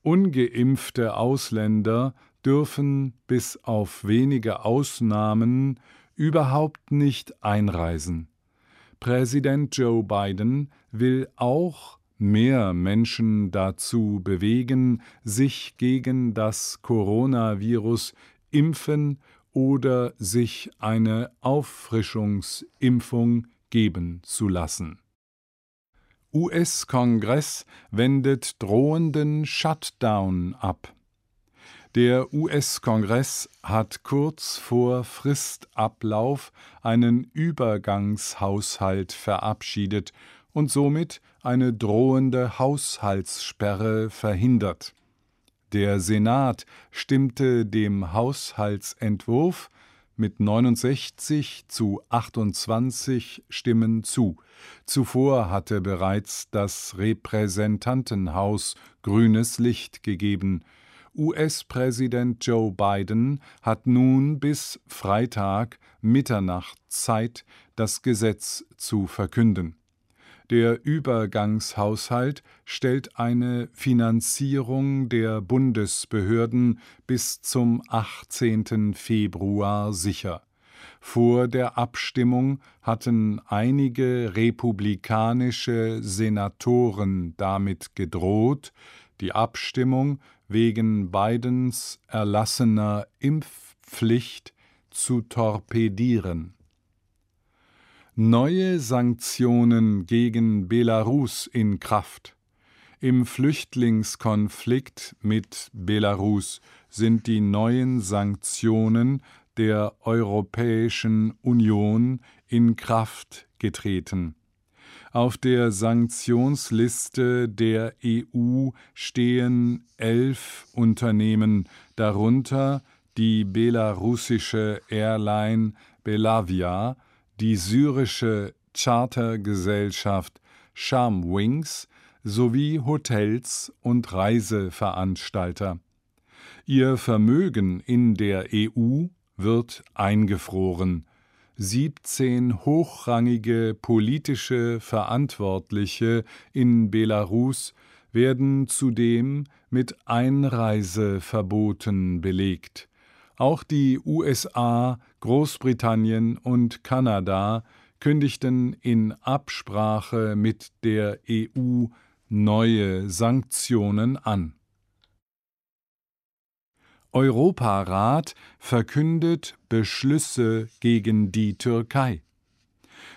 [0.02, 2.14] Ungeimpfte Ausländer
[2.46, 5.80] dürfen bis auf wenige Ausnahmen
[6.14, 8.28] überhaupt nicht einreisen.
[9.00, 18.14] Präsident Joe Biden will auch mehr Menschen dazu bewegen, sich gegen das Coronavirus
[18.50, 19.18] impfen
[19.52, 25.00] oder sich eine Auffrischungsimpfung geben zu lassen.
[26.32, 30.95] US-Kongress wendet drohenden Shutdown ab.
[31.96, 36.52] Der US-Kongress hat kurz vor Fristablauf
[36.82, 40.12] einen Übergangshaushalt verabschiedet
[40.52, 44.92] und somit eine drohende Haushaltssperre verhindert.
[45.72, 49.70] Der Senat stimmte dem Haushaltsentwurf
[50.16, 54.36] mit 69 zu 28 Stimmen zu.
[54.84, 60.62] Zuvor hatte bereits das Repräsentantenhaus grünes Licht gegeben.
[61.16, 67.44] US-Präsident Joe Biden hat nun bis Freitag Mitternacht Zeit,
[67.74, 69.76] das Gesetz zu verkünden.
[70.50, 78.94] Der Übergangshaushalt stellt eine Finanzierung der Bundesbehörden bis zum 18.
[78.94, 80.42] Februar sicher.
[81.00, 88.72] Vor der Abstimmung hatten einige republikanische Senatoren damit gedroht,
[89.20, 94.54] die Abstimmung wegen Bidens erlassener Impfpflicht
[94.90, 96.54] zu torpedieren.
[98.14, 102.34] Neue Sanktionen gegen Belarus in Kraft.
[102.98, 109.22] Im Flüchtlingskonflikt mit Belarus sind die neuen Sanktionen
[109.58, 114.34] der Europäischen Union in Kraft getreten.
[115.16, 122.82] Auf der Sanktionsliste der EU stehen elf Unternehmen, darunter
[123.16, 125.72] die belarussische Airline
[126.04, 126.98] Belavia,
[127.40, 130.38] die syrische Chartergesellschaft
[130.74, 131.88] Sharmwings
[132.22, 135.78] sowie Hotels und Reiseveranstalter.
[136.66, 139.06] Ihr Vermögen in der EU
[139.38, 141.06] wird eingefroren.
[141.58, 147.74] 17 hochrangige politische Verantwortliche in Belarus
[148.12, 152.88] werden zudem mit Einreiseverboten belegt.
[153.36, 157.64] Auch die USA, Großbritannien und Kanada
[158.00, 161.86] kündigten in Absprache mit der EU
[162.28, 164.55] neue Sanktionen an.
[167.16, 172.20] Europarat verkündet Beschlüsse gegen die Türkei.